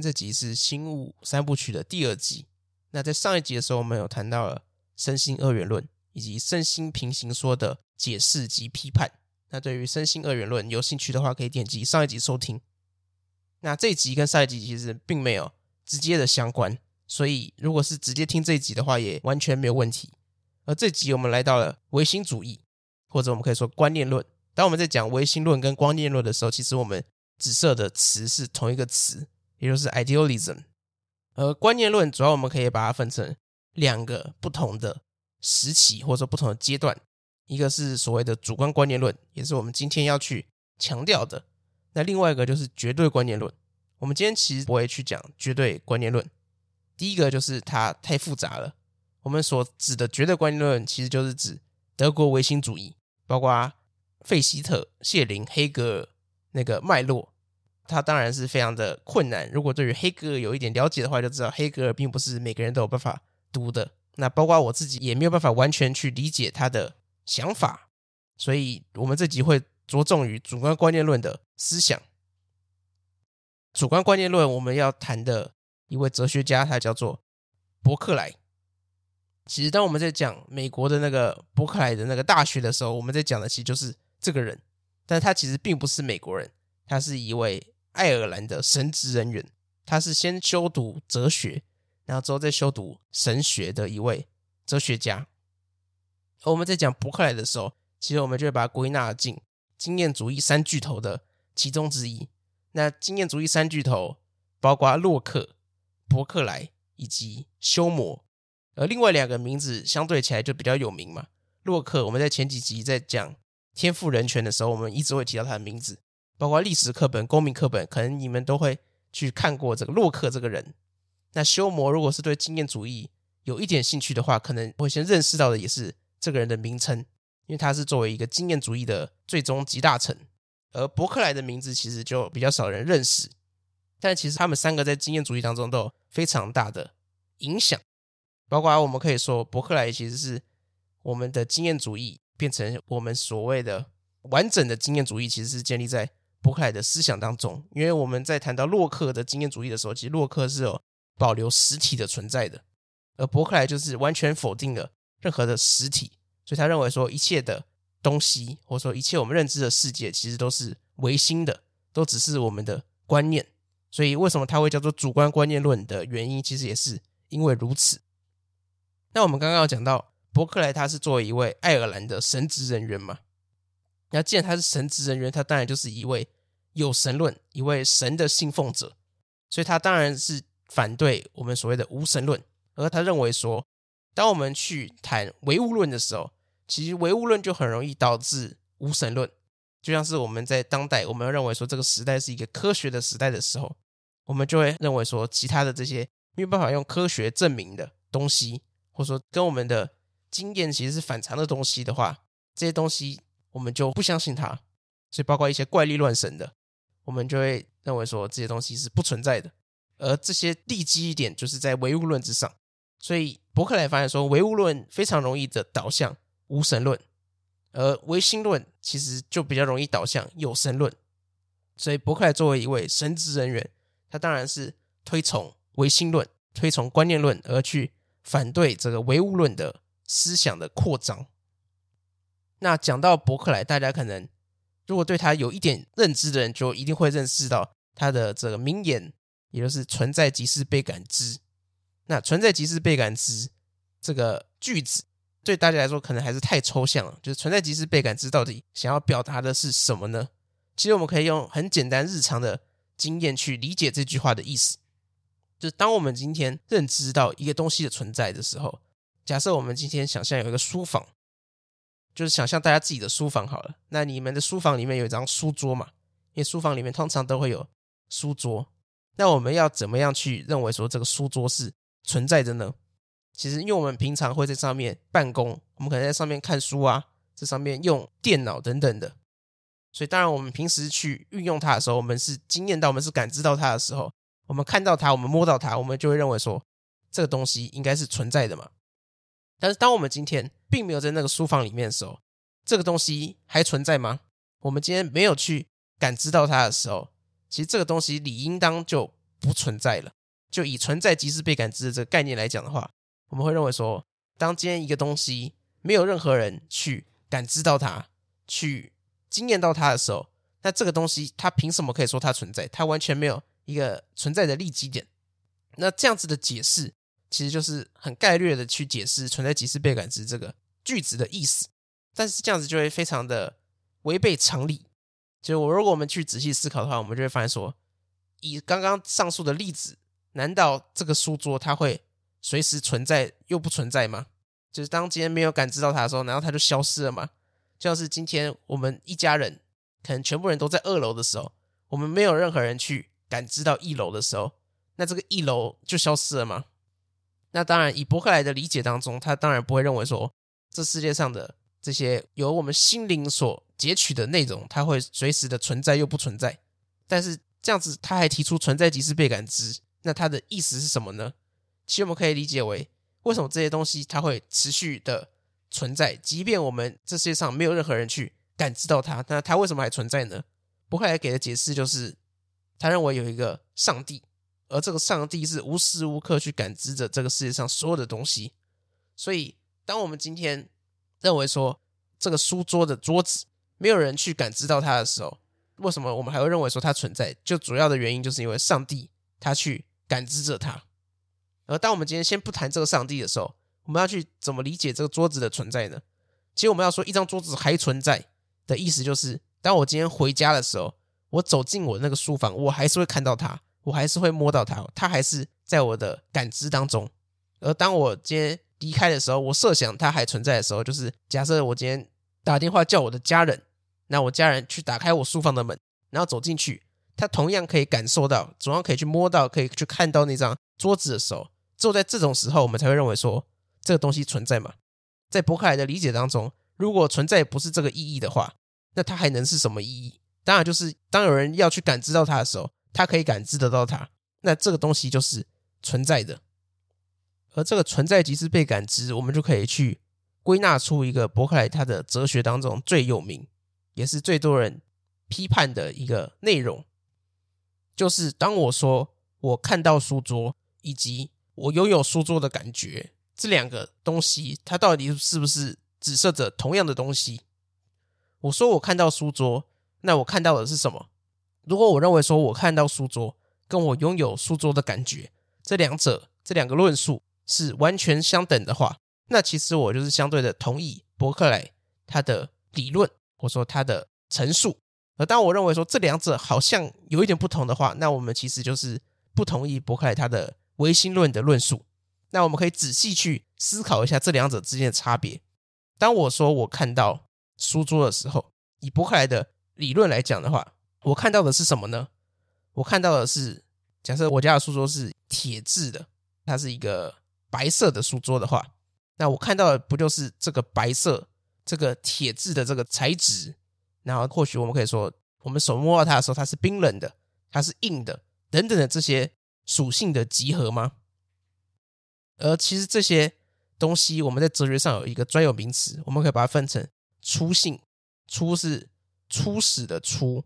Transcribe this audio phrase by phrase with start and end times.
[0.00, 2.46] 这集是《心物三部曲》的第二集。
[2.90, 4.62] 那在上一集的时候，我们有谈到了
[4.96, 9.10] 身心二元论以及身心平行说的解释及批判。
[9.50, 12.60] 那对于身心二元论有兴趣的话，可以点击上一集收听。
[13.60, 15.52] 那这一集跟上一集其实并没有
[15.84, 20.10] 直接的相关，所以如果是直接听这一集的话，也完全没有问题。
[20.64, 22.60] 而这集我们来到了唯心主义，
[23.06, 24.24] 或者我们可以说观念论。
[24.54, 27.04] 当我们在讲唯心论跟观念论的时候，其实我们
[27.38, 29.26] 紫色的词是同一个词，
[29.64, 30.58] 也就是 idealism。
[31.32, 33.34] 而观念论主要我们可以把它分成
[33.72, 35.00] 两个不同的
[35.40, 36.94] 时期，或者说不同的阶段。
[37.46, 40.46] 一个是所谓的主观观念论，也是我们今天要去
[40.78, 41.44] 强调的。
[41.94, 43.50] 那另外一个就是绝对观念论。
[44.00, 46.28] 我们今天其实不会去讲绝对观念论。
[46.94, 48.74] 第一个就是它太复杂了。
[49.22, 51.58] 我们所指的绝对观念论，其实就是指
[51.96, 53.72] 德国唯心主义，包括
[54.20, 56.08] 费希特、谢林、黑格尔
[56.52, 57.33] 那个脉络。
[57.86, 59.50] 它当然是非常的困难。
[59.50, 63.92] 如果对于黑格尔有一点了解的话，就知道黑格尔并不是每个人都有办法读的。
[64.16, 67.88] 那包括我自己也没有办法完全去理解他的想法。
[68.36, 69.62] 所以我们这集会。
[69.86, 72.00] 着重于主观观念论的思想。
[73.74, 75.52] 主观观念论，我们要谈的
[75.88, 77.20] 一位哲学家，他叫做
[77.82, 78.32] 伯克莱。
[79.44, 84.58] 其实，当我们在讲美国的那个伯克莱的那个大学的时候，我们在讲的其实就是这个人。
[85.04, 86.50] 但他其实并不是美国人，
[86.86, 89.44] 他是一位爱尔兰的神职人员。
[89.86, 91.62] 他是先修读哲学，
[92.06, 94.26] 然后之后再修读神学的一位
[94.64, 95.26] 哲学家。
[96.42, 99.40] 而我们在讲伯克莱的时候，其实我们就会把它归纳进。
[99.76, 102.28] 经验主义三巨头的其中之一。
[102.72, 104.16] 那经验主义三巨头
[104.58, 105.54] 包括洛克、
[106.08, 108.24] 伯克莱以及休谟。
[108.74, 111.26] 而另外两个名字相对起来就比较有名嘛。
[111.62, 113.36] 洛克，我们在前几集在讲
[113.74, 115.98] 天赋人权的时候，我们一直会提到他的名字。
[116.36, 118.78] 包括历史课本、公民课本，可能你们都会
[119.12, 120.74] 去看过这个洛克这个人。
[121.32, 123.10] 那休谟，如果是对经验主义
[123.44, 127.04] 有一点兴趣的话，可能会先认识到的也是这个人的名称。
[127.46, 130.16] 因为他是作为一个经验主义的最终集大成，
[130.72, 133.28] 而伯克莱的名字其实就比较少人认识，
[134.00, 136.94] 但其实他们三个在经验主义当中都有非常大的
[137.40, 137.78] 影响，
[138.48, 140.40] 包括我们可以说伯克莱其实是
[141.02, 143.90] 我们的经验主义变成我们所谓的
[144.22, 146.08] 完整的经验主义，其实是建立在
[146.44, 147.64] 伯克莱的思想当中。
[147.74, 150.82] 因为我们在谈到洛克的经验主义的时候，其实洛克是有
[151.16, 152.62] 保留实体的存在的，
[153.16, 156.12] 而伯克莱就是完全否定了任何的实体。
[156.44, 157.64] 所以他认为说，一切的
[158.02, 161.62] 东西，或者说一切我们认知的世界，其实都是唯心的，
[161.94, 163.46] 都只是我们的观念。
[163.90, 167.00] 所以为什么他会叫做主观观念论的原因，其实也是
[167.30, 168.02] 因为如此。
[169.14, 173.20] 那我们刚刚有讲到，伯克莱他是作为一位爱尔兰的神职人员嘛。
[174.10, 176.28] 那既然他是神职人员，他当然就是一位
[176.74, 178.96] 有神论，一位神的信奉者。
[179.50, 182.40] 所以他当然是反对我们所谓的无神论，
[182.74, 183.66] 而他认为说。
[184.16, 186.30] 当我们去谈唯物论的时候，
[186.68, 189.28] 其实唯物论就很容易导致无神论。
[189.82, 193.76] 就像是我们在当代，我们认为说这个时代是一个科学的时代的时候，
[194.26, 199.96] 我们就会认为说其他的这些没有办法用科学证明的东西，或者说跟我们的
[200.30, 202.18] 经验其实是反常的东西的话，
[202.54, 203.20] 这些东西
[203.50, 204.60] 我们就不相信它。
[205.10, 206.54] 所以包括一些怪力乱神的，
[207.04, 209.50] 我们就会认为说这些东西是不存在的。
[209.98, 212.52] 而这些地基一点就是在唯物论之上。
[212.98, 216.16] 所以伯克莱发现说，唯物论非常容易的导向
[216.48, 216.98] 无神论，
[217.72, 220.92] 而唯心论其实就比较容易导向有神论。
[221.76, 223.70] 所以伯克莱作为一位神职人员，
[224.08, 227.92] 他当然是推崇唯心论、推崇观念论，而去
[228.22, 231.26] 反对这个唯物论的思想的扩张。
[232.60, 234.26] 那讲到伯克莱，大家可能
[234.86, 239.12] 如果对他有一点认知的人，就一定会认识到他的这个名言，
[239.50, 241.38] 也就是“存在即是被感知”。
[242.06, 243.48] 那存在即是被感知
[244.00, 245.04] 这个句子，
[245.42, 247.18] 对大家来说可能还是太抽象了。
[247.22, 250.28] 就是存在即是被感知，到底想要表达的是什么呢？
[250.76, 252.60] 其实我们可以用很简单日常的
[252.96, 254.76] 经验去理解这句话的意思。
[255.58, 258.80] 就是当我们今天认知到一个东西的存在的时候，
[259.24, 261.06] 假设我们今天想象有一个书房，
[262.14, 263.74] 就是想象大家自己的书房好了。
[263.88, 265.88] 那你们的书房里面有一张书桌嘛？
[266.32, 267.66] 因为书房里面通常都会有
[268.08, 268.66] 书桌。
[269.16, 271.72] 那我们要怎么样去认为说这个书桌是
[272.02, 272.74] 存在着呢？
[273.32, 279.16] 其实，因为我们平常会在上面办公，我们可能在上面看书啊，在上面用电脑等等的，
[279.92, 284.12] 所以当然我们平时去运用它的时候，我们是惊艳到，我们是感知到它的时候，
[284.46, 286.64] 我们看到它，我们摸到它，我们就会认为说
[287.10, 288.70] 这个东西应该是存在的嘛。
[289.58, 292.18] 但是，当我们今天并没有在那个书房里面的时候，
[292.64, 294.18] 这个东西还存在吗？
[294.62, 295.68] 我们今天没有去
[296.00, 297.12] 感知到它的时候，
[297.48, 300.14] 其实这个东西理应当就不存在了。
[300.50, 302.90] 就以存在即是被感知的这个概念来讲的话，
[303.28, 304.04] 我们会认为说，
[304.36, 308.08] 当今天一个东西没有任何人去感知到它，
[308.48, 308.92] 去
[309.30, 310.26] 经验到它的时候，
[310.62, 312.66] 那这个东西它凭什么可以说它存在？
[312.66, 315.06] 它完全没有一个存在的立基点。
[315.76, 316.94] 那这样子的解释，
[317.30, 320.54] 其实就是很概略的去解释“存在即是被感知”这个
[320.84, 321.68] 句子的意思。
[322.14, 323.56] 但是这样子就会非常的
[324.02, 324.86] 违背常理。
[325.42, 327.74] 就我如果我们去仔细思考的话，我们就会发现说，
[328.40, 329.98] 以刚刚上述的例子，
[330.32, 332.02] 难道这个书桌它会
[332.40, 334.26] 随时存在又不存在吗？
[334.70, 337.30] 就是当今天没有感知到它的时候，难道它就消失了吗？
[337.78, 339.60] 就像是今天我们一家人
[340.02, 341.52] 可能全部人都在二楼的时候，
[341.88, 344.52] 我们没有任何人去感知到一楼的时候，
[344.96, 346.64] 那这个一楼就消失了吗？
[347.50, 350.32] 那当然，以伯克莱的理解当中，他当然不会认为说
[350.74, 356.58] 这世界上的这些由我们心灵所截取的内容，它会随时的存在又不存在。
[357.06, 361.32] 但是这样子，他还提出存在即是被感知，那他的意思是什么呢？
[361.86, 362.88] 其实我们可以理解为，
[363.22, 365.30] 为什么这些东西它会持续的
[365.70, 370.44] 存在，即便我们这世界上没有任何人去感知到它，那它为什么还存在呢？
[370.88, 372.16] 柏克莱给的解释就是，
[372.78, 374.22] 他认为有一个上帝。
[374.68, 378.52] 而这个上帝是无时无刻去感知着这个世界上所有的东西，
[379.14, 379.54] 所以
[379.84, 380.68] 当我们今天
[381.20, 381.80] 认为说
[382.18, 383.44] 这个书桌的桌子
[383.78, 385.38] 没有人去感知到它的时候，
[385.76, 387.36] 为什么我们还会认为说它存在？
[387.44, 390.84] 就主要的原因就是因为上帝他去感知着它。
[391.66, 393.54] 而当我们今天先不谈这个上帝的时候，
[393.84, 396.00] 我们要去怎么理解这个桌子的存在呢？
[396.54, 398.26] 其实我们要说一张桌子还存在
[398.66, 400.94] 的意思，就是当我今天回家的时候，
[401.30, 403.60] 我走进我那个书房，我还是会看到它。
[403.84, 407.10] 我还是会摸到它，它还是在我的感知当中。
[407.60, 412.06] 而当我今天离开的时候，我设想它还存在的时候，就是假设我今天
[412.42, 413.62] 打电话叫我的家人，
[414.08, 415.78] 那我家人去打开我书房的门，
[416.10, 416.82] 然后走进去，
[417.16, 421.48] 他同样可以感受到，同样可以去摸到，可以去看到那张桌子的时候，
[421.78, 423.46] 只有在这种时候，我们才会认为说
[423.80, 424.74] 这个东西存在嘛。
[425.30, 428.54] 在柏克莱的理解当中，如果存在不是这个意义的话，
[428.94, 430.20] 那它还能是什么意义？
[430.44, 432.70] 当然就是当有人要去感知到它的时候。
[432.96, 434.08] 它可以感知得到它，
[434.42, 435.44] 那这个东西就是
[435.82, 436.38] 存在的，
[437.54, 440.00] 而这个存在即是被感知，我们就可以去
[440.42, 443.46] 归纳出一个柏克莱他的哲学当中最有名，
[443.94, 444.82] 也是最多人
[445.28, 446.84] 批判的一个内容，
[447.96, 457.40] 就是当我说我看到书桌，以及我拥有书桌的感觉，这两个东西，它到底是不是指涉着同样的东西？
[458.42, 459.64] 我说我看到书桌，
[460.02, 461.08] 那我看到的是什么？
[461.62, 463.36] 如果我认为说，我看到书桌
[463.66, 465.30] 跟我拥有书桌的感觉，
[465.62, 468.98] 这两者这两个论述是完全相等的话，
[469.28, 471.72] 那其实我就是相对的同意伯克莱
[472.06, 474.78] 他的理论，或说他的陈述。
[475.16, 479.00] 而当我认为说这两者好像有一点不同的话，那我们其实就是
[479.34, 481.84] 不同意伯克莱他的唯心论的论述。
[482.30, 485.40] 那我们可以仔细去思考一下这两者之间的差别。
[485.98, 492.08] 当我说我看到书桌的时候，以伯克莱的理论来讲的话，我看到的是什么呢？
[492.72, 493.62] 我看到的是，
[494.02, 496.08] 假设我家的书桌是铁制的，
[496.44, 497.14] 它是一个
[497.54, 498.74] 白色的书桌的话，
[499.18, 501.28] 那我看到的不就是这个白色、
[501.64, 503.54] 这个铁质的这个材质？
[504.02, 505.12] 然后或许我们可以说，
[505.42, 507.14] 我们手摸到它的时候，它是冰冷的，
[507.52, 509.30] 它是硬的，等等的这些
[509.64, 510.94] 属性的集合吗？
[512.38, 513.34] 而其实这些
[513.78, 516.84] 东西，我们在哲学上有一个专有名词，我们可以把它分成
[517.22, 517.80] 初性，
[518.26, 518.88] 初是
[519.28, 520.44] 初始的初。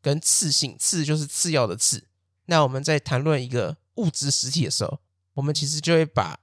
[0.00, 2.08] 跟次性，次就是次要的次。
[2.46, 4.98] 那我们在谈论一个物质实体的时候，
[5.34, 6.38] 我们其实就会把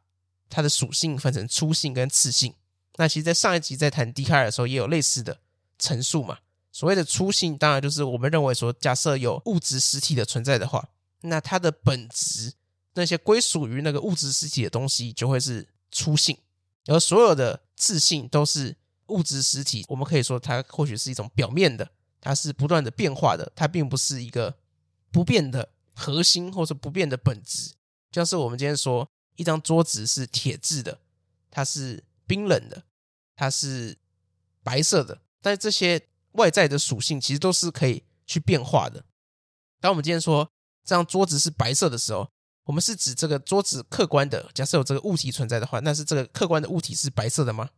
[0.50, 2.53] 它的属性分成粗性跟次性。
[2.96, 5.39] 那其实，在上一集在谈笛卡尔的时候，也有类似的
[5.77, 6.39] 陈述嘛。
[6.72, 10.89] 所谓的初性，当然就是我们认为说，假设有物质实体的存在的话，
[11.22, 12.53] 那它的本质，
[12.93, 16.38] 那些归属于那个物质实体的东西，就会是初性。
[16.86, 18.75] 而所有的次性都是
[19.08, 21.89] 物质实体，我们可以说它或许是一种表面的。
[22.22, 24.58] 它是不断的变化的，它并不是一个
[25.10, 27.72] 不变的核心，或者不变的本质。
[28.12, 31.00] 就像是我们今天说，一张桌子是铁制的，
[31.50, 32.84] 它是冰冷的，
[33.36, 33.98] 它是
[34.63, 39.06] 白色的，但是这些外在的属性其实都是可以去变化的。
[39.80, 40.51] 当我们今天说
[40.84, 42.30] 这张桌子是白色的时候，
[42.66, 47.70] 我们是指这个桌子客观的，假设有这个物体存在的话，那是这个客观的物体是白色的吗？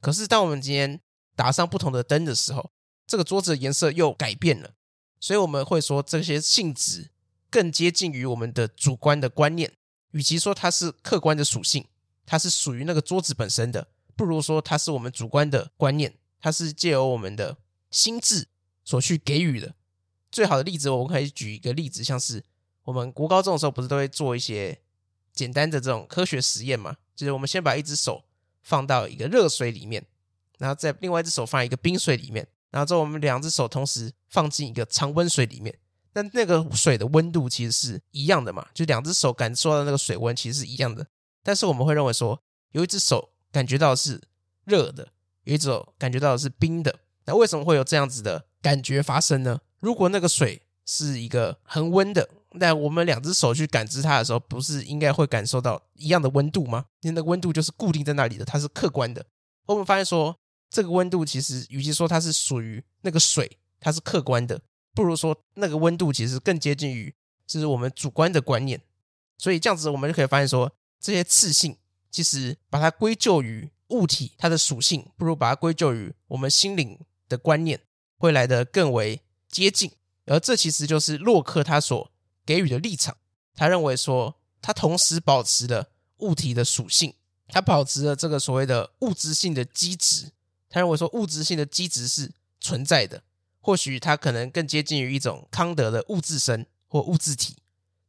[0.00, 1.00] 可是当我们今天
[1.36, 2.70] 打上不同的灯的时候，
[3.06, 4.72] 这个桌子的颜色又改变了，
[5.20, 7.10] 所以我们会说这些性质
[7.54, 9.70] 更接近于我们的主观的观念。
[10.10, 11.86] 与其说它是客观的属性，
[12.26, 17.56] 它是属于那个桌子本身的，不如说它是我们主观的观念，它是借由我们的
[17.92, 18.48] 心智
[18.84, 19.76] 所去给予的。
[20.32, 22.42] 最好的例子，我们可以举一个例子，像是
[22.82, 24.80] 我们国高中的时候不是都会做一些
[25.32, 26.96] 简单的这种科学实验嘛？
[27.14, 28.24] 就是我们先把一只手
[28.64, 30.04] 放到一个热水里面，
[30.58, 35.78] 然后再另外一只手放在一个冰水里面，然后之后我们两只手同时放进一个常温水里面。
[36.14, 38.66] 那那个水的温度其实是一样的嘛？
[38.72, 41.06] 就两只手感受到那个水温其实是一样的。
[41.42, 42.40] 但是我们会认为说，
[42.72, 44.22] 有一只手感觉到是
[44.64, 45.08] 热的，
[45.42, 47.00] 有一只手感觉到是冰的。
[47.26, 49.60] 那为什么会有这样子的感觉发生呢？
[49.80, 56.84] 如果那个水是一个恒温的，那我们两只手去感知它的时候，不是应该会感受到一样的温度吗？
[57.00, 59.26] 因为那个温度就是固定在那里的，它是客观的。
[59.66, 60.36] 我们发现说，
[60.70, 64.60] 这个温度其实与其说它是属于那个水，它是客观的。
[64.94, 67.12] 不如说，那个温度其实更接近于
[67.46, 68.80] 就是我们主观的观念，
[69.36, 71.76] 所以这样子我们就可以发现说，这些次性
[72.10, 76.98] 其实把它归咎于物体它的属性，不如把它归咎于我们心灵
[77.28, 77.80] 的观念，
[78.16, 79.90] 会来得更为接近。
[80.26, 82.10] 而这其实就是洛克他所
[82.46, 83.16] 给予的立场，
[83.54, 87.14] 他认为说，他同时保持了物体的属性，
[87.48, 90.30] 他保持了这个所谓的物质性的基质，
[90.70, 93.22] 他认为说物质性的基质是存在的。
[93.64, 97.56] 或许它可能更接近于一种康德的物质身或物质体。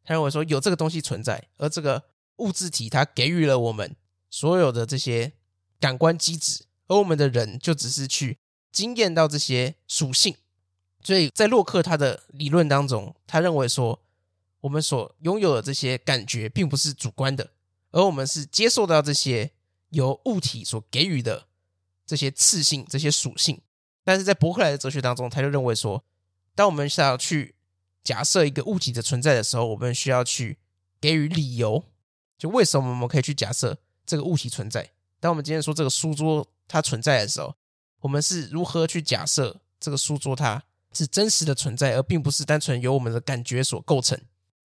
[0.04, 2.04] 他认为说有这个东西存在，而这个
[2.36, 3.96] 物质体它给予了我们
[4.30, 5.32] 所有的这些
[5.80, 8.38] 感官机制，而我们的人就只是去
[8.70, 10.36] 经验到这些属性。
[11.02, 14.02] 所以在洛克他的理论当中，他认为说
[14.60, 17.52] 我们所拥有的这些感觉并不是主观的，
[17.92, 19.52] 而我们是接受到这些
[19.92, 21.48] 由物体所给予的
[22.06, 23.62] 这些次性、这些属性。
[24.06, 26.02] 但是在伯克莱的哲学当中，他就认为说，
[26.56, 27.56] 当我们想要去
[28.04, 30.60] 假设一个物体的存在的时候，我们需要去
[31.02, 31.84] 给予理由，
[32.38, 34.92] 就为什么我们可以去假设这个物体存在。
[35.20, 37.56] 当我们今天说这个书桌它存在的时候，
[38.02, 44.18] 我们是如何去假设这个书桌它是真实的存在，而并不是单纯由我们的感觉所构成。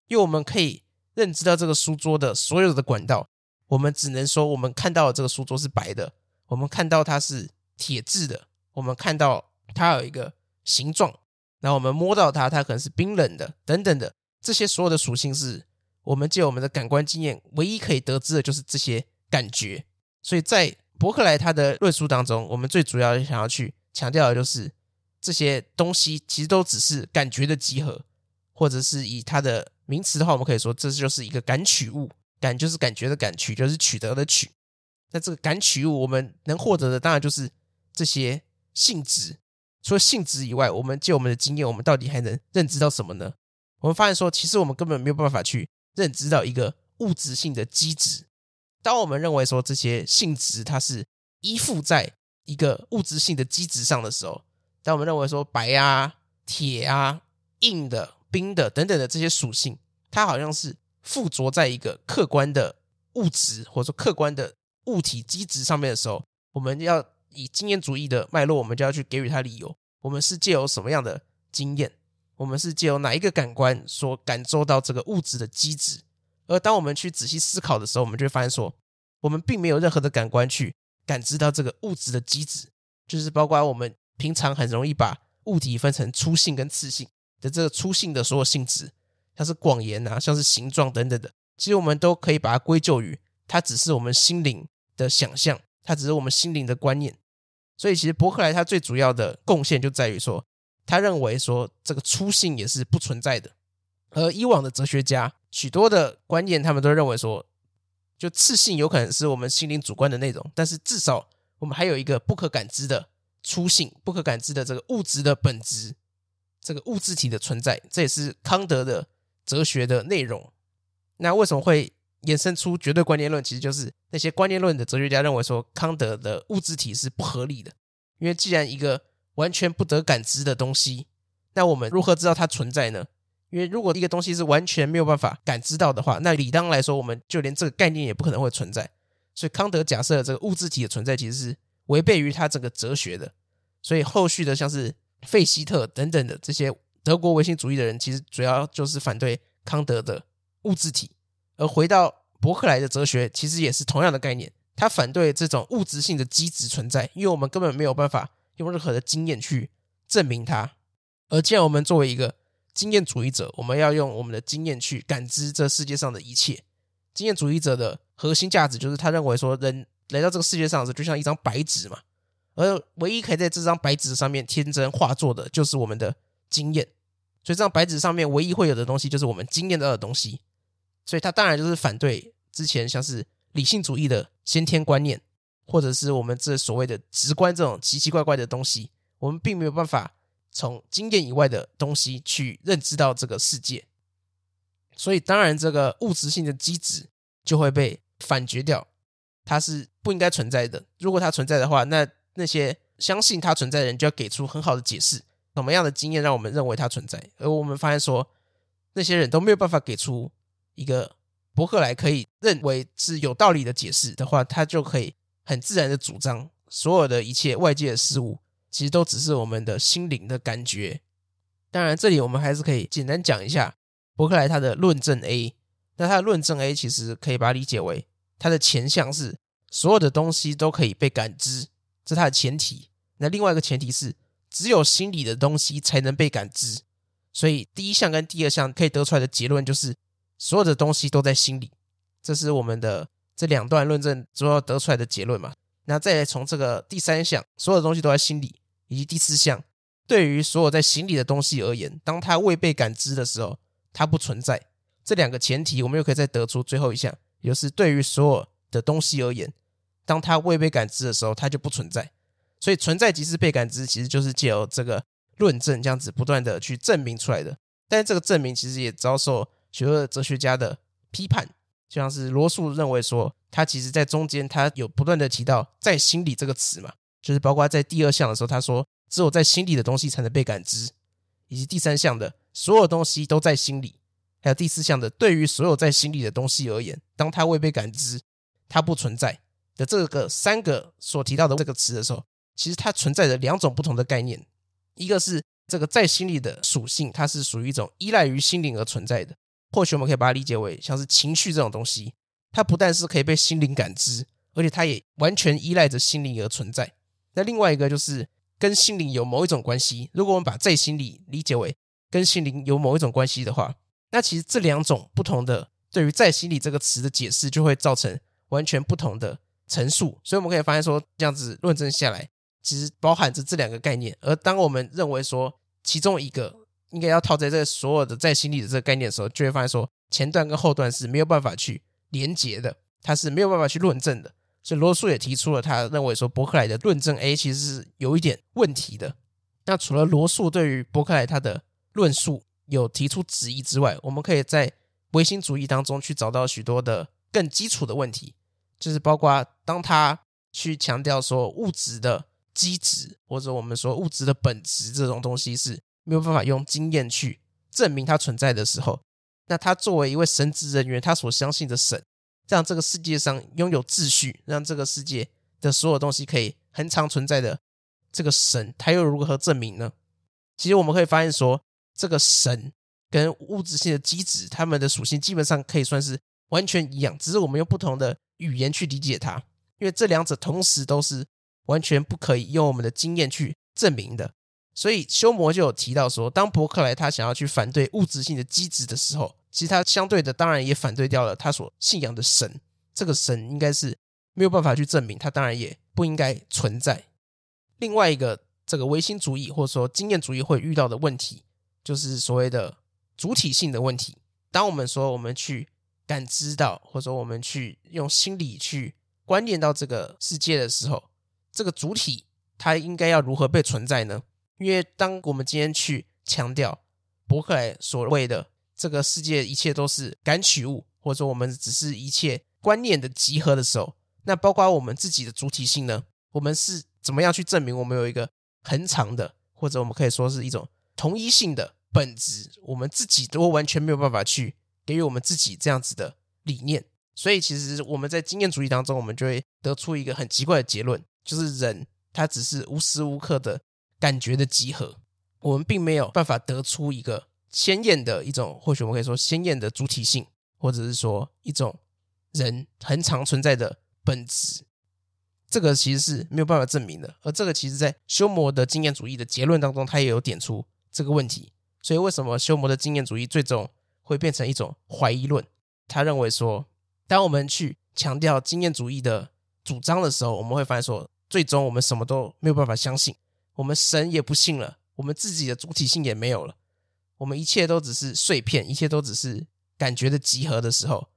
[0.08, 0.82] 因为我们可以
[1.14, 3.28] 认知到这个书桌的所有的管道，
[3.68, 6.12] 我们只能说我们看到的这个书桌是白的，
[6.46, 8.48] 我们看到它是铁制的。
[8.78, 10.32] 我们看到它有一个
[10.64, 11.12] 形状，
[11.58, 15.66] 然后我们摸到它，它可能是冰冷的，等等的，这些所有的属性是
[16.04, 19.84] 我们借我们的感官经验唯一可以得知的，就是这些感觉。
[20.22, 24.70] 所以在伯克莱他的论述当中，我们最主要想要去强调的就是
[25.20, 28.04] 这些东西其实都只是感觉的集合，
[28.52, 32.08] 或者是以它的名词的话，我们可以说这就是一个感取物，
[32.38, 34.48] 感就是感觉的感，取就是取得的取。
[35.10, 37.50] 那这个感取物，我们能获得的当然就是
[37.92, 38.40] 这些。
[38.78, 39.38] 性质，
[39.82, 43.34] 除了性质以外，我们借我们的经验，我们到底还能认知到什么呢？
[43.80, 48.26] 我们发现说，其实我们根本没有办法去认知到一个物质性的机质。
[48.80, 51.04] 当我们认为说这些性质它是
[51.40, 54.42] 依附在一个物质性的机质上的时候，
[54.84, 56.14] 当我们认为说白啊、
[56.46, 57.22] 铁啊、
[57.58, 59.76] 硬的、冰的等等的这些属性，
[60.08, 62.76] 它好像是附着在一个客观的
[63.14, 64.54] 物质或者说客观的
[64.84, 67.04] 物体机质上面的时候，我们要。
[67.30, 69.76] 以经验主义的脉络，我们就要去给予他理由。
[70.02, 71.92] 我们是借由什么样的经验？
[72.36, 76.02] 我们是借由哪一个感官所感受到这个物质的机制？
[76.46, 78.74] 而当我们去仔细思考的时候，我们就会发现说，
[79.20, 82.68] 我们并没有任何的感官去感知到这个物质的机制，
[83.06, 87.08] 就是包括我们平常很容易把物体分成粗性跟次性
[87.40, 88.92] 的这个粗性的所有性质，
[89.36, 93.18] 像是广延啊，像是形状等等的，其实我们都可以把它归咎于
[93.48, 95.60] 它只是我们心灵的想象。
[95.88, 97.16] 它只是我们心灵的观念，
[97.78, 100.44] 所以其实伯克莱他最主要的贡献就在于说，
[100.84, 103.52] 他认为说这个粗性也是不存在的。
[104.10, 107.46] 而以往的哲学家许多的观念，他们都认为说，
[108.18, 111.26] 就次性有可能是我们心灵主观的内容，但是至少
[111.60, 113.08] 我们还有一个不可感知的
[113.42, 115.94] 粗性，不可感知的这个物质的本质，
[116.60, 119.08] 这个物质体的存在，这也是康德的
[119.46, 120.52] 哲学的内容。
[121.16, 121.94] 那为什么会？
[122.22, 127.72] 衍生出绝对观念论，其实就是那些观念论的哲学家认为说，康德的物质体是不合理的。
[128.18, 129.02] 因为既然一个
[129.36, 131.06] 完全不得感知的东西，
[131.54, 133.06] 那我们如何知道它存在呢？
[133.50, 138.90] 因为如果一个东西是完全没有办法感知到的话，那理当来说，我们就连这个概念也不可能会存在。
[139.34, 141.56] 所以康德假设这个物质体的存在，其实是
[141.86, 143.32] 违背于他整个哲学的。
[143.80, 146.70] 所以后续的像是费希特等等的这些
[147.02, 150.24] 德国唯心主义的人，其实主要就是反对康德的
[150.62, 151.12] 物质体。
[151.58, 154.50] 而回到伯克莱的哲学，其实也是同样的概念。
[154.74, 159.68] 他反对这种物质性的机质存在，因为我们根本没有办法用任何的经验去
[160.06, 160.72] 证明它。
[161.28, 162.36] 而既然我们作为一个
[162.72, 166.62] 经验主义者，我们要用我们的经验去感知这世界上的一切。
[167.12, 171.98] 经验主义者的核心价值就是他认为说，人来到这个世界上的时候，就像一张白纸嘛，
[172.54, 176.14] 而唯一可以在这张白纸上面天真画作的，就是我们的
[176.48, 176.86] 经验。
[177.42, 180.40] 所以这张白纸上面唯一会有的东西就是我们经验到的东西。
[181.08, 185.18] 所以他当然就是反对之前像是理性主义的先天观念，
[185.64, 190.12] 或者是我们这所谓的直观这种奇奇怪怪的东西，我们并没有办法
[190.52, 193.86] 从经验以外的东西去认知到这个世界。
[194.94, 197.06] 所以当然这个物质性的机制
[197.42, 198.86] 就会被反决掉，
[199.46, 200.84] 它是不应该存在的。
[200.98, 205.22] 如果它存在的话，那那些相信它存在的人就要给出很好的解释，
[205.54, 207.30] 什么样的经验让我们认为它存在？
[207.38, 208.28] 而我们发现说，
[208.92, 210.30] 那些人都没有办法给出。
[210.78, 211.16] 一个
[211.52, 215.12] 伯克莱可以认为是有道理的解释的话，他就可以
[215.44, 218.38] 很自然的主张，所有的一切外界的事物，
[218.70, 221.00] 其实都只是我们的心灵的感觉。
[221.72, 223.74] 当然，这里我们还是可以简单讲一下
[224.14, 225.56] 伯克莱他的论证 A。
[225.96, 228.06] 那他的论证 A 其实可以把它理解为，
[228.38, 229.36] 他的前项是
[229.68, 231.66] 所有的东西都可以被感知，
[232.04, 232.90] 这是他的前提。
[233.16, 234.14] 那另外一个前提是，
[234.48, 236.82] 只有心理的东西才能被感知。
[237.32, 239.96] 所以第一项跟第二项可以得出来的结论就是。
[240.38, 241.72] 所有的东西都在心里，
[242.22, 245.52] 这是我们的这两段论证主要得出来的结论嘛。
[245.86, 249.64] 那再来从这个第三项，所有的东西都在心里，以及第四项，
[250.06, 253.58] 对于所有在心里的东西而言，当它未被感知的时候，
[253.92, 254.66] 它不存在。
[255.02, 259.52] 这两个前提，我们又可以再得出最后一项，也就是对于所有的东西而言，
[260.04, 262.12] 当它未被感知的时候，它就不存在。
[262.60, 265.02] 所以存在即是被感知，其实就是借由这个
[265.38, 267.56] 论证这样子不断的去证明出来的。
[267.88, 269.48] 但是这个证明其实也遭受。
[269.70, 270.78] 许多哲学家的
[271.10, 271.46] 批判，
[271.88, 280.90] 就像是罗素认为说，他其实在中间他有不断的提到“在心里”这个词嘛，就是包括在第二项的时候，他说只有在心里的东西才能被感知，
[281.48, 283.94] 以及第三项的所有东西都在心里，
[284.40, 288.20] 还有第四项的对于所有在心里的东西而言，当它未被感知，
[288.68, 289.40] 它不存在
[289.76, 294.46] 的这个三个所提到的这个词的时候，其实它存在着两种不同的概念，
[294.94, 299.34] 一个是这个在心里的属性，它是属于一种依赖于心灵而存在的。
[299.70, 302.14] 或许我们可以把它理解为像是情绪这种东西，
[302.52, 306.94] 它不但是可以被心灵感知，而且它也完全依赖着心灵而存在。
[307.34, 308.28] 那另外一个就是
[308.58, 310.10] 跟心灵有某一种关系。
[310.12, 311.76] 如果我们把在心理理解为
[312.10, 313.74] 跟心灵有某一种关系的话，
[314.10, 320.18] 那其实这两种不同的对于在心理这个词的解释，就会造成完全不同的陈述。
[320.24, 322.28] 所以我们可以发现说，这样子论证下来，
[322.62, 324.16] 其实包含着这两个概念。
[324.20, 326.57] 而当我们认为说其中一个，
[326.90, 334.32] 应该要套在这所有的在心里的这个概念的时候，就会发现说前段跟后段是没有办法去连结的，它是没有办法去论证的。
[334.62, 339.16] 所以罗素也提出了他认为说伯克莱的论证 A 其实是有一点问题的。
[339.66, 344.72] 那除了罗素对于伯克莱他的论述有提出质疑之外，我们可以在
[345.12, 348.34] 唯心主义当中去找到许多的更基础的问题，
[348.78, 350.18] 就是包括当他
[350.52, 355.82] 去强调说物质的机质或者我们说物质的本质这种东西是。
[356.08, 357.38] 没有办法用经验去
[357.70, 359.02] 证明它存在的时候，
[359.48, 362.02] 那他作为一位神职人员，他所相信的神，
[362.48, 365.28] 让这个世界上拥有秩序，让这个世界
[365.60, 367.60] 的所有东西可以恒常存在的
[368.10, 369.92] 这个神，他又如何证明呢？
[370.56, 371.62] 其实我们可以发现说，
[371.94, 372.72] 这个神
[373.10, 376.18] 跟物质性的机质，它们的属性基本上可以算是
[376.48, 379.36] 完全一样，只是我们用不同的语言去理解它，
[379.78, 381.26] 因为这两者同时都是
[381.66, 384.32] 完全不可以用我们的经验去证明的。
[384.78, 392.60] 所以休谟就有提到说，当伯克莱他想要去反对物质性的机制的时候，其实他相对的当然也反对掉了他所信仰的神。
[392.94, 393.98] 这个神应该是
[394.34, 397.06] 没有办法去证明，他当然也不应该存在。
[397.78, 401.42] 另外一个这个唯心主义或者说经验主义会遇到的问题，
[401.82, 402.76] 就是所谓的
[403.16, 404.18] 主体性的问题。
[404.52, 405.66] 当我们说我们去
[406.06, 411.02] 感知到，或者说我们去用心理去观念到这个世界的时候，
[411.50, 414.22] 这个主体它应该要如何被存在呢？
[414.58, 416.80] 因为当我们今天去强调
[417.26, 423.94] 伯克莱所谓的这个世界一切都是感取物，或者说我们只是一切观念的集合的时候，
[424.24, 426.04] 那包括我们自己的主体性呢？
[426.32, 428.30] 我们是怎么样去证明我们有一个
[428.62, 432.50] 恒常的，或者我们可以说是一种同一性的本质？
[432.62, 436.84] 我们自己都完全没有办法去给予我们自己这样子的理念。
[437.14, 443.60] 所以，其实我们在经验主义当中，我们就会得出一个很奇怪的结论，就是人他只是无时无刻的。
[444.00, 444.96] 感觉的集合，
[445.40, 451.78] 我们并没有办法得出一个鲜艳的一种，或许我们可以说鲜艳的主体性，或者是说一种
[452.32, 454.64] 人恒常存在的本质。
[455.50, 457.16] 这个其实是没有办法证明的。
[457.22, 461.52] 而这个其实在休谟的经验主义的结论当中，他也有点出这个问题。
[461.80, 463.70] 所以为什么休谟的经验主义最终
[464.02, 465.42] 会变成一种怀疑论？
[465.86, 466.66] 他认为说，
[467.06, 469.30] 当我们去强调经验主义的
[469.64, 473.14] 主张的时候，我们会发现说，最终我们什么都没有办法相信。
[473.58, 476.54] 我们神也不信了，我们自己的主体性也没有了。
[477.18, 479.44] 我们一切都只是碎片，一切都只是
[479.76, 481.08] 感觉的集合的时候，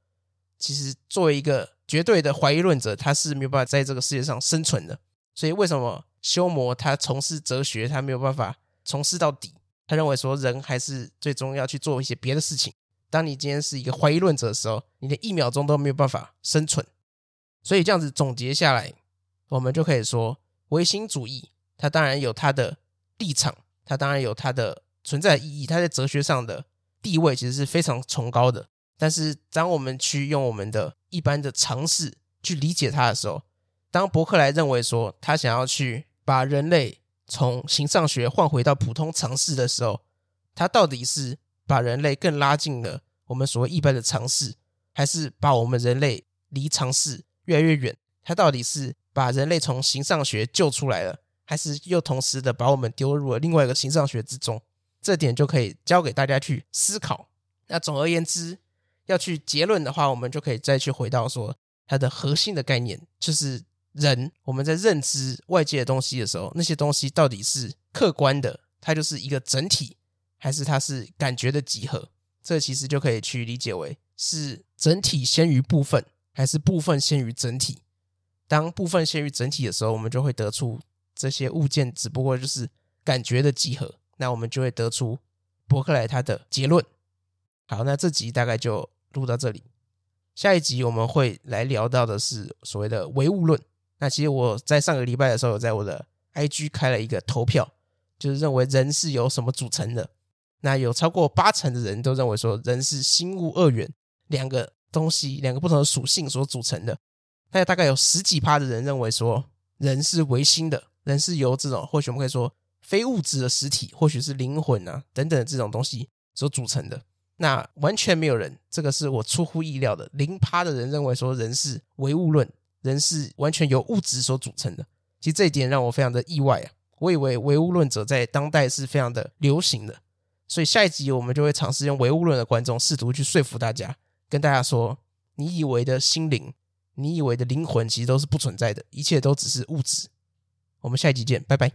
[0.57, 4.99] 其实作为一个绝对的怀疑论者，他是没有办法在这个世界上生存的。
[5.35, 9.53] 所以为什么修魔他从事哲学，他没有办法从事到底？
[9.85, 12.73] 他认为说人还是最终要去做一些别的事情。
[13.11, 16.83] 当你今天是一个怀疑论者的时候，你连一秒钟都没有办法生存。
[17.61, 18.93] 所以这样子总结下来，
[19.49, 21.49] 我们就可以说，唯心主义
[21.81, 22.77] 它当然有它的
[23.17, 26.65] 立场，它当然有它的存在意义，它在哲学上的
[27.01, 28.69] 地位其实是非常崇高的。
[28.99, 32.13] 但是当我们去用我们的一般的常识
[32.43, 33.41] 去理解它的时候，
[33.89, 40.01] 当伯克莱认为说他想要去把人类从形上学换回到普通常识的时候，
[40.53, 44.53] 他到底是把人类更拉近了我们所谓一般的常识，
[44.93, 47.97] 还是把我们人类离常识越来越远？
[48.23, 54.61] 他到底是把人类从形上学救出来了，还是又同时的把我们丢入了另外一个形上学之中？
[55.01, 57.27] 这点就可以交给大家去思考。
[57.67, 58.57] 那总而言之，
[59.07, 63.63] 要去结论的话，我们就可以再去回到说它的核心的概念，就是。
[63.93, 69.97] 人，我们在认知外界的东西的时候，那些东西到底是客观的，它就是一个整体，
[70.37, 72.07] 还是它是感觉的集合？
[72.41, 77.81] 这其实就可以去理解为是整体先于部分，还是部分先于整体？
[78.47, 80.79] 当部分先于整体的时候，我们就会得出
[81.21, 82.67] 这些物件只不过就是
[83.03, 85.19] 感觉的集合，那我们就会得出
[85.67, 86.83] 伯克莱他的结论。
[87.67, 89.63] 好，那这集大概就录到这里，
[90.33, 93.61] 下一集我们会来聊到的是所谓的唯物论。
[93.99, 97.71] 那其实我在上个礼拜的时候，在我的 IG 开了一个投票，
[98.17, 100.09] 就是认为人是由什么组成的。
[100.61, 103.93] 那有超过八成的人都认为说，人是心物二元
[104.25, 106.97] 两个东西，两个不同的属性所组成的。
[107.51, 109.45] 那大概有十几趴的人认为说，
[109.77, 117.03] 人是唯心的，人是由这种或许我们可以说非物质的实体，或许是灵魂啊等等的这种东西所组成的。
[117.37, 122.49] 那完全没有人，这个是我出乎意料的，零趴的人认为说，人是唯物论。
[122.81, 124.83] 人是完全由物质所组成的，
[125.19, 126.71] 其实这一点让我非常的意外啊！
[126.97, 130.01] 我以为唯物论者在当代是非常的流行的，
[130.47, 133.95] 所以下一集我们就会尝试用唯物论的观众试图去说服大家，
[134.27, 134.97] 跟大家说，
[135.35, 136.55] 你以为的心灵，
[136.95, 140.07] 你以为的灵魂，其实都是不存在的，一切都只是物质。
[140.81, 141.69] 我们下一集见，拜拜。